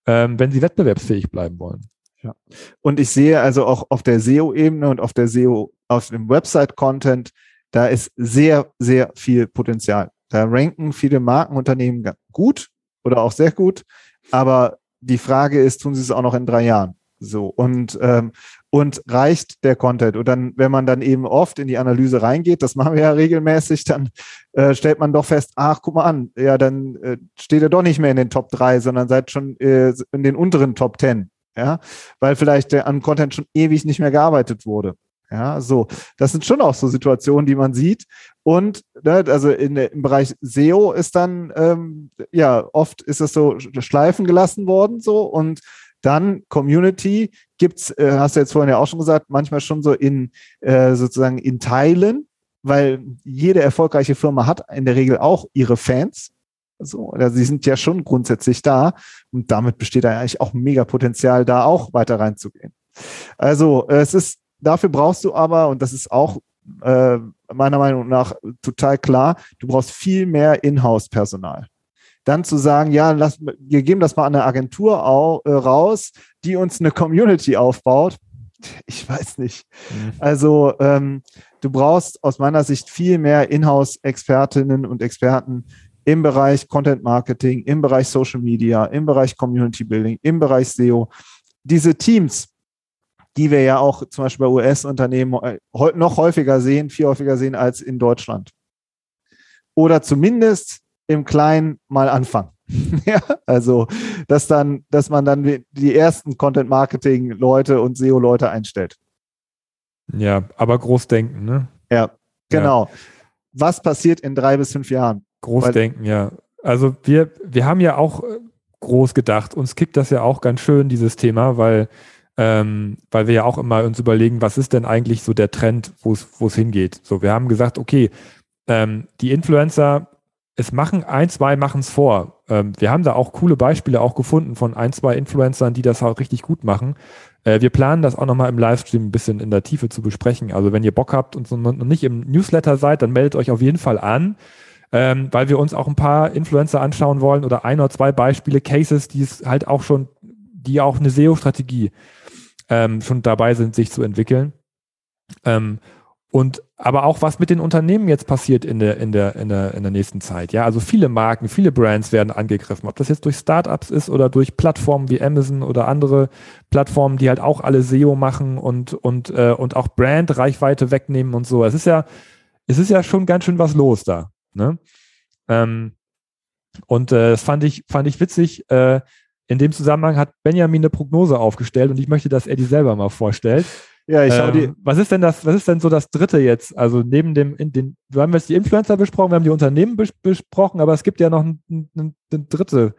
[0.06, 1.80] ähm, wenn sie wettbewerbsfähig bleiben wollen.
[2.22, 2.36] Ja.
[2.82, 7.30] Und ich sehe also auch auf der SEO-Ebene und auf der SEO, auf dem Website-Content,
[7.72, 10.12] da ist sehr, sehr viel Potenzial.
[10.28, 12.68] Da ranken viele Markenunternehmen gut
[13.02, 13.82] oder auch sehr gut,
[14.30, 16.94] aber die Frage ist, tun sie es auch noch in drei Jahren?
[17.18, 18.32] So und ähm,
[18.70, 20.16] und reicht der Content?
[20.16, 23.12] Und dann, wenn man dann eben oft in die Analyse reingeht, das machen wir ja
[23.12, 24.08] regelmäßig, dann
[24.52, 27.82] äh, stellt man doch fest, ach, guck mal an, ja, dann äh, steht er doch
[27.82, 31.30] nicht mehr in den Top 3, sondern seid schon äh, in den unteren Top 10.
[31.54, 31.80] Ja,
[32.18, 34.94] weil vielleicht der an Content schon ewig nicht mehr gearbeitet wurde.
[35.32, 35.86] Ja, so.
[36.18, 38.04] Das sind schon auch so Situationen, die man sieht.
[38.42, 43.58] Und ne, also in, im Bereich SEO ist dann, ähm, ja, oft ist es so
[43.58, 45.22] schleifen gelassen worden, so.
[45.22, 45.60] Und
[46.02, 49.94] dann Community gibt's, äh, hast du jetzt vorhin ja auch schon gesagt, manchmal schon so
[49.94, 52.28] in äh, sozusagen in Teilen,
[52.62, 56.32] weil jede erfolgreiche Firma hat in der Regel auch ihre Fans.
[56.78, 58.92] So, also sie sind ja schon grundsätzlich da
[59.30, 62.74] und damit besteht eigentlich auch mega Potenzial, da auch weiter reinzugehen.
[63.38, 66.38] Also es ist Dafür brauchst du aber, und das ist auch
[66.82, 67.18] äh,
[67.52, 71.66] meiner Meinung nach total klar, du brauchst viel mehr Inhouse-Personal.
[72.24, 76.12] Dann zu sagen, ja, lass, wir geben das mal an eine Agentur au, äh, raus,
[76.44, 78.16] die uns eine Community aufbaut.
[78.86, 79.66] Ich weiß nicht.
[79.90, 80.12] Mhm.
[80.20, 81.22] Also ähm,
[81.62, 85.64] du brauchst aus meiner Sicht viel mehr Inhouse-Expertinnen und Experten
[86.04, 91.08] im Bereich Content Marketing, im Bereich Social Media, im Bereich Community Building, im Bereich SEO.
[91.64, 92.51] Diese Teams,
[93.36, 95.58] die wir ja auch zum Beispiel bei US-Unternehmen äh,
[95.94, 98.50] noch häufiger sehen, viel häufiger sehen als in Deutschland.
[99.74, 102.50] Oder zumindest im Kleinen mal anfangen.
[103.04, 103.86] ja, also,
[104.28, 108.96] dass dann, dass man dann die ersten Content-Marketing-Leute und SEO-Leute einstellt.
[110.14, 111.68] Ja, aber groß denken, ne?
[111.90, 112.10] Ja,
[112.48, 112.84] genau.
[112.84, 112.90] Ja.
[113.52, 115.24] Was passiert in drei bis fünf Jahren?
[115.42, 116.32] Groß Weil, denken, ja.
[116.62, 118.38] Also wir, wir haben ja auch äh,
[118.80, 119.54] groß gedacht.
[119.54, 121.88] Uns kickt das ja auch ganz schön, dieses Thema, weil
[122.36, 125.92] ähm, weil wir ja auch immer uns überlegen, was ist denn eigentlich so der Trend,
[126.02, 127.00] wo es hingeht.
[127.02, 128.10] So, wir haben gesagt, okay,
[128.66, 130.08] ähm, die Influencer,
[130.56, 132.42] es machen ein, zwei machen es vor.
[132.48, 136.02] Ähm, wir haben da auch coole Beispiele auch gefunden von ein, zwei Influencern, die das
[136.02, 136.96] auch richtig gut machen.
[137.44, 140.52] Äh, wir planen das auch nochmal im Livestream ein bisschen in der Tiefe zu besprechen.
[140.52, 143.62] Also wenn ihr Bock habt und noch nicht im Newsletter seid, dann meldet euch auf
[143.62, 144.36] jeden Fall an.
[144.94, 148.60] Ähm, weil wir uns auch ein paar Influencer anschauen wollen oder ein oder zwei Beispiele,
[148.60, 151.92] Cases, die es halt auch schon, die auch eine SEO-Strategie
[152.68, 154.52] ähm, schon dabei sind, sich zu entwickeln.
[155.44, 155.78] Ähm,
[156.32, 159.74] und aber auch was mit den Unternehmen jetzt passiert in der, in der, in der,
[159.74, 160.52] in der nächsten Zeit.
[160.54, 162.88] Ja, also viele Marken, viele Brands werden angegriffen.
[162.88, 166.30] Ob das jetzt durch Startups ist oder durch Plattformen wie Amazon oder andere
[166.70, 171.46] Plattformen, die halt auch alle SEO machen und, und, äh, und auch Brand-Reichweite wegnehmen und
[171.46, 171.64] so.
[171.64, 172.06] Es ist ja,
[172.66, 174.32] es ist ja schon ganz schön was los da.
[174.54, 174.78] Ne?
[175.48, 175.92] Ähm,
[176.86, 178.70] und äh, das fand ich, fand ich witzig.
[178.70, 179.02] Äh,
[179.52, 182.96] in dem Zusammenhang hat Benjamin eine Prognose aufgestellt und ich möchte, dass er die selber
[182.96, 183.66] mal vorstellt.
[184.06, 184.72] Ja, ich ähm, die.
[184.82, 186.76] Was ist denn das, was ist denn so das dritte jetzt?
[186.76, 189.96] Also neben dem, in den, wir haben jetzt die Influencer besprochen, wir haben die Unternehmen
[189.96, 192.94] bes besprochen, aber es gibt ja noch eine ein, ein dritte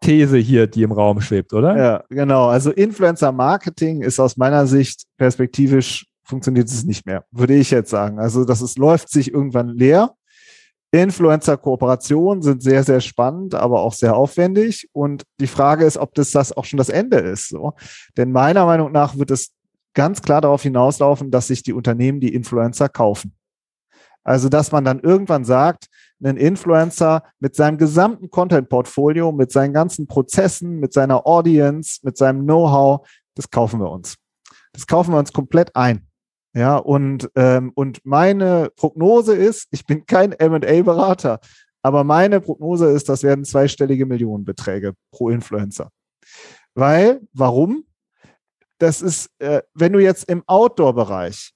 [0.00, 1.76] These hier, die im Raum schwebt, oder?
[1.76, 2.48] Ja, genau.
[2.48, 7.90] Also Influencer Marketing ist aus meiner Sicht perspektivisch funktioniert es nicht mehr, würde ich jetzt
[7.90, 8.18] sagen.
[8.18, 10.14] Also das ist, läuft sich irgendwann leer.
[10.92, 14.88] Influencer-Kooperationen sind sehr, sehr spannend, aber auch sehr aufwendig.
[14.92, 17.48] Und die Frage ist, ob das das auch schon das Ende ist.
[17.48, 17.72] So.
[18.16, 19.52] Denn meiner Meinung nach wird es
[19.94, 23.34] ganz klar darauf hinauslaufen, dass sich die Unternehmen die Influencer kaufen.
[24.22, 25.86] Also, dass man dann irgendwann sagt,
[26.22, 32.42] ein Influencer mit seinem gesamten Content-Portfolio, mit seinen ganzen Prozessen, mit seiner Audience, mit seinem
[32.42, 34.16] Know-how, das kaufen wir uns.
[34.72, 36.06] Das kaufen wir uns komplett ein.
[36.54, 41.40] Ja, und, ähm, und meine Prognose ist, ich bin kein MA-Berater,
[41.82, 45.90] aber meine Prognose ist, das werden zweistellige Millionenbeträge pro Influencer.
[46.74, 47.84] Weil, warum?
[48.78, 51.52] Das ist, äh, wenn du jetzt im Outdoor-Bereich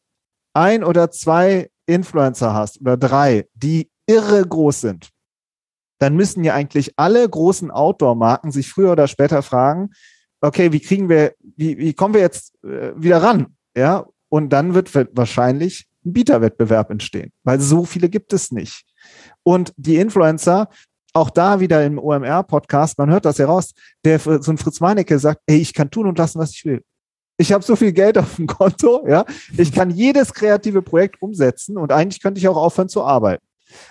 [0.54, 5.10] ein oder zwei Influencer hast oder drei, die irre groß sind,
[5.98, 9.90] dann müssen ja eigentlich alle großen Outdoor-Marken sich früher oder später fragen,
[10.40, 13.56] okay, wie kriegen wir, wie, wie kommen wir jetzt äh, wieder ran?
[13.76, 18.84] Ja, und dann wird wahrscheinlich ein Bieterwettbewerb entstehen, weil so viele gibt es nicht.
[19.42, 20.68] Und die Influencer,
[21.12, 23.72] auch da wieder im OMR-Podcast, man hört das heraus,
[24.04, 26.82] der so ein Fritz Meinecke sagt, ey, ich kann tun und lassen, was ich will.
[27.38, 29.24] Ich habe so viel Geld auf dem Konto, ja.
[29.56, 33.44] Ich kann jedes kreative Projekt umsetzen und eigentlich könnte ich auch aufhören zu arbeiten.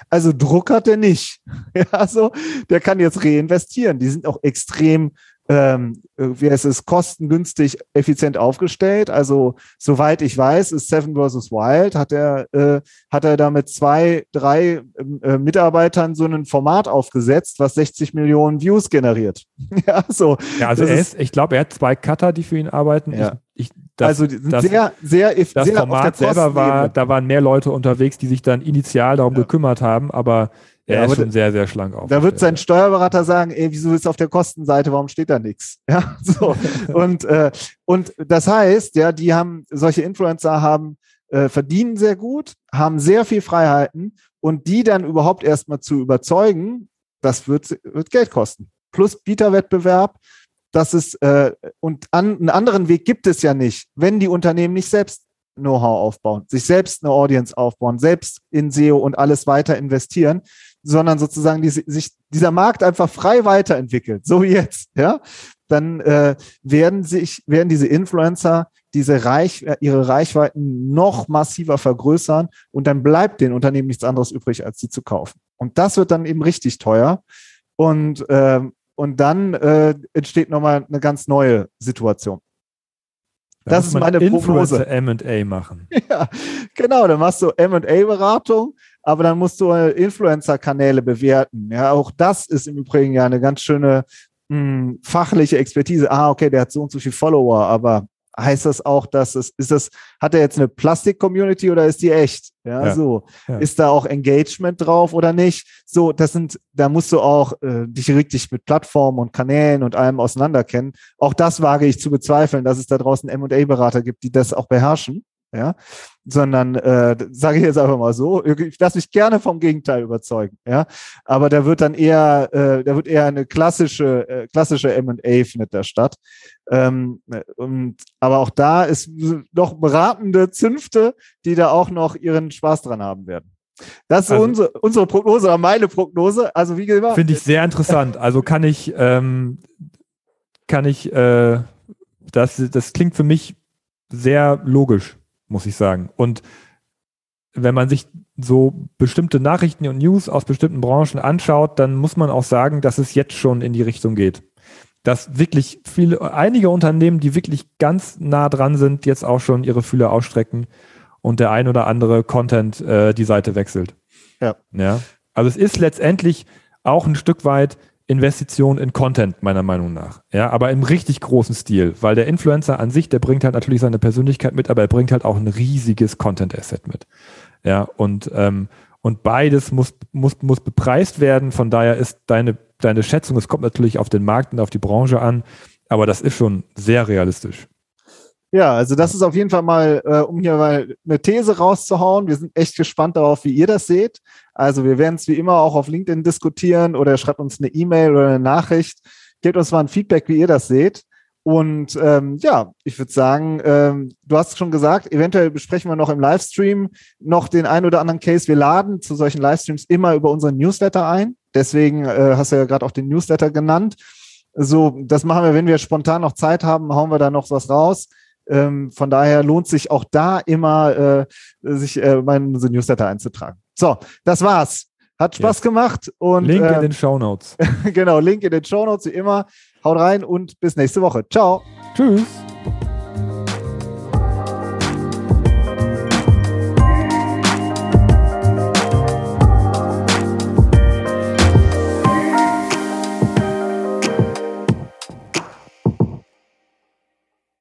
[0.09, 1.39] Also Druck hat er nicht.
[1.91, 2.31] Ja, so,
[2.69, 3.99] der kann jetzt reinvestieren.
[3.99, 5.11] Die sind auch extrem
[5.47, 9.09] ähm, es, kostengünstig, effizient aufgestellt.
[9.09, 11.51] Also soweit ich weiß, ist Seven vs.
[11.51, 12.81] Wild, hat er, äh,
[13.11, 14.81] hat er da mit zwei, drei
[15.21, 19.43] äh, Mitarbeitern so ein Format aufgesetzt, was 60 Millionen Views generiert.
[19.87, 20.37] ja, so.
[20.59, 23.13] Ja, also er ist, ich glaube, er hat zwei Cutter, die für ihn arbeiten.
[23.13, 23.39] Ja.
[23.53, 27.39] Ich, ich, das, also das, sehr, sehr, das sehr Format selber war, da waren mehr
[27.39, 29.41] Leute unterwegs, die sich dann initial darum ja.
[29.41, 30.49] gekümmert haben, aber
[30.87, 32.09] er ja, ist schon sehr, sehr schlank auf.
[32.09, 35.79] Da wird sein Steuerberater sagen, ey, wieso ist auf der Kostenseite, warum steht da nichts?
[35.89, 36.55] Ja, so.
[36.93, 37.51] und, äh,
[37.85, 40.97] und das heißt, ja, die haben, solche Influencer haben,
[41.29, 46.89] äh, verdienen sehr gut, haben sehr viel Freiheiten und die dann überhaupt erstmal zu überzeugen,
[47.21, 48.69] das wird, wird Geld kosten.
[48.91, 50.19] Plus Bieterwettbewerb,
[50.71, 54.75] das ist, äh, und an, einen anderen Weg gibt es ja nicht, wenn die Unternehmen
[54.75, 59.77] nicht selbst Know-how aufbauen, sich selbst eine Audience aufbauen, selbst in SEO und alles weiter
[59.77, 60.41] investieren,
[60.85, 65.19] sondern sozusagen die, sich dieser Markt einfach frei weiterentwickelt, so wie jetzt, ja,
[65.67, 72.47] dann äh, werden sich, werden diese Influencer diese Reich, äh, ihre Reichweiten noch massiver vergrößern
[72.71, 75.39] und dann bleibt den Unternehmen nichts anderes übrig, als sie zu kaufen.
[75.57, 77.21] Und das wird dann eben richtig teuer.
[77.75, 78.61] Und, äh,
[78.95, 82.39] und dann äh, entsteht nochmal eine ganz neue Situation.
[83.65, 84.85] Da das ist meine Prognose.
[84.87, 85.87] M&A machen.
[86.09, 86.29] Ja,
[86.75, 87.07] genau.
[87.07, 91.69] Dann machst du M&A-Beratung, aber dann musst du Influencer-Kanäle bewerten.
[91.71, 94.03] Ja, auch das ist im Übrigen ja eine ganz schöne
[94.49, 96.09] mh, hm, fachliche Expertise.
[96.09, 99.53] Ah, okay, der hat so und so viele Follower, aber heißt das auch, dass es,
[99.57, 99.89] ist das,
[100.19, 102.49] hat er jetzt eine Plastik-Community oder ist die echt?
[102.65, 103.23] Ja, ja so.
[103.47, 103.59] Ja.
[103.59, 105.83] Ist da auch Engagement drauf oder nicht?
[105.85, 109.95] So, das sind, da musst du auch äh, dich richtig mit Plattformen und Kanälen und
[109.95, 110.93] allem auseinanderkennen.
[111.19, 114.65] Auch das wage ich zu bezweifeln, dass es da draußen M&A-Berater gibt, die das auch
[114.65, 115.23] beherrschen
[115.55, 115.75] ja,
[116.25, 120.57] sondern äh, sage ich jetzt einfach mal so, ich lasse mich gerne vom Gegenteil überzeugen,
[120.67, 120.85] ja,
[121.23, 125.73] aber da wird dann eher, äh, da wird eher eine klassische, äh, klassische M&A findet
[125.73, 126.15] da statt,
[126.71, 127.21] ähm,
[127.55, 129.09] und aber auch da ist
[129.53, 131.15] noch beratende Zünfte,
[131.45, 133.51] die da auch noch ihren Spaß dran haben werden.
[134.07, 136.55] Das ist also, unsere, unsere Prognose oder meine Prognose.
[136.55, 137.15] Also wie gesagt.
[137.15, 138.17] Finde ich sehr interessant.
[138.17, 139.59] Also kann ich, ähm,
[140.67, 141.59] kann ich, äh,
[142.31, 143.55] das, das klingt für mich
[144.09, 146.09] sehr logisch muss ich sagen.
[146.15, 146.41] Und
[147.53, 152.29] wenn man sich so bestimmte Nachrichten und News aus bestimmten Branchen anschaut, dann muss man
[152.29, 154.43] auch sagen, dass es jetzt schon in die Richtung geht.
[155.03, 159.83] Dass wirklich viele, einige Unternehmen, die wirklich ganz nah dran sind, jetzt auch schon ihre
[159.83, 160.67] Fühler ausstrecken
[161.21, 163.95] und der ein oder andere Content äh, die Seite wechselt.
[164.41, 164.57] Ja.
[164.71, 164.99] ja.
[165.33, 166.45] Also es ist letztendlich
[166.83, 167.77] auch ein Stück weit
[168.07, 170.21] Investition in Content, meiner Meinung nach.
[170.31, 173.81] Ja, aber im richtig großen Stil, weil der Influencer an sich, der bringt halt natürlich
[173.81, 177.07] seine Persönlichkeit mit, aber er bringt halt auch ein riesiges Content-Asset mit.
[177.63, 178.69] Ja, und, ähm,
[179.01, 181.51] und beides muss, muss, muss bepreist werden.
[181.51, 184.77] Von daher ist deine, deine Schätzung, es kommt natürlich auf den Markt und auf die
[184.77, 185.43] Branche an,
[185.89, 187.67] aber das ist schon sehr realistisch.
[188.55, 192.29] Ja, also das ist auf jeden Fall mal, äh, um hier mal eine These rauszuhauen.
[192.29, 194.19] Wir sind echt gespannt darauf, wie ihr das seht.
[194.53, 198.11] Also wir werden es wie immer auch auf LinkedIn diskutieren oder schreibt uns eine E-Mail
[198.11, 198.99] oder eine Nachricht.
[199.41, 201.03] Gebt uns mal ein Feedback, wie ihr das seht.
[201.43, 206.09] Und ähm, ja, ich würde sagen, ähm, du hast schon gesagt, eventuell besprechen wir noch
[206.09, 208.47] im Livestream noch den ein oder anderen Case.
[208.47, 211.35] Wir laden zu solchen Livestreams immer über unseren Newsletter ein.
[211.53, 213.97] Deswegen äh, hast du ja gerade auch den Newsletter genannt.
[214.53, 217.69] So, das machen wir, wenn wir spontan noch Zeit haben, hauen wir da noch was
[217.69, 218.07] raus.
[218.47, 221.25] Ähm, von daher lohnt sich auch da immer, äh,
[221.61, 223.59] sich äh, meinen Newsletter einzutragen.
[223.73, 224.87] So, das war's.
[225.17, 225.61] Hat Spaß yes.
[225.61, 227.55] gemacht und Link äh, in den Show Notes.
[227.93, 229.45] genau, Link in den Show Notes wie immer.
[229.83, 231.23] Haut rein und bis nächste Woche.
[231.29, 231.63] Ciao.
[231.95, 232.44] Tschüss.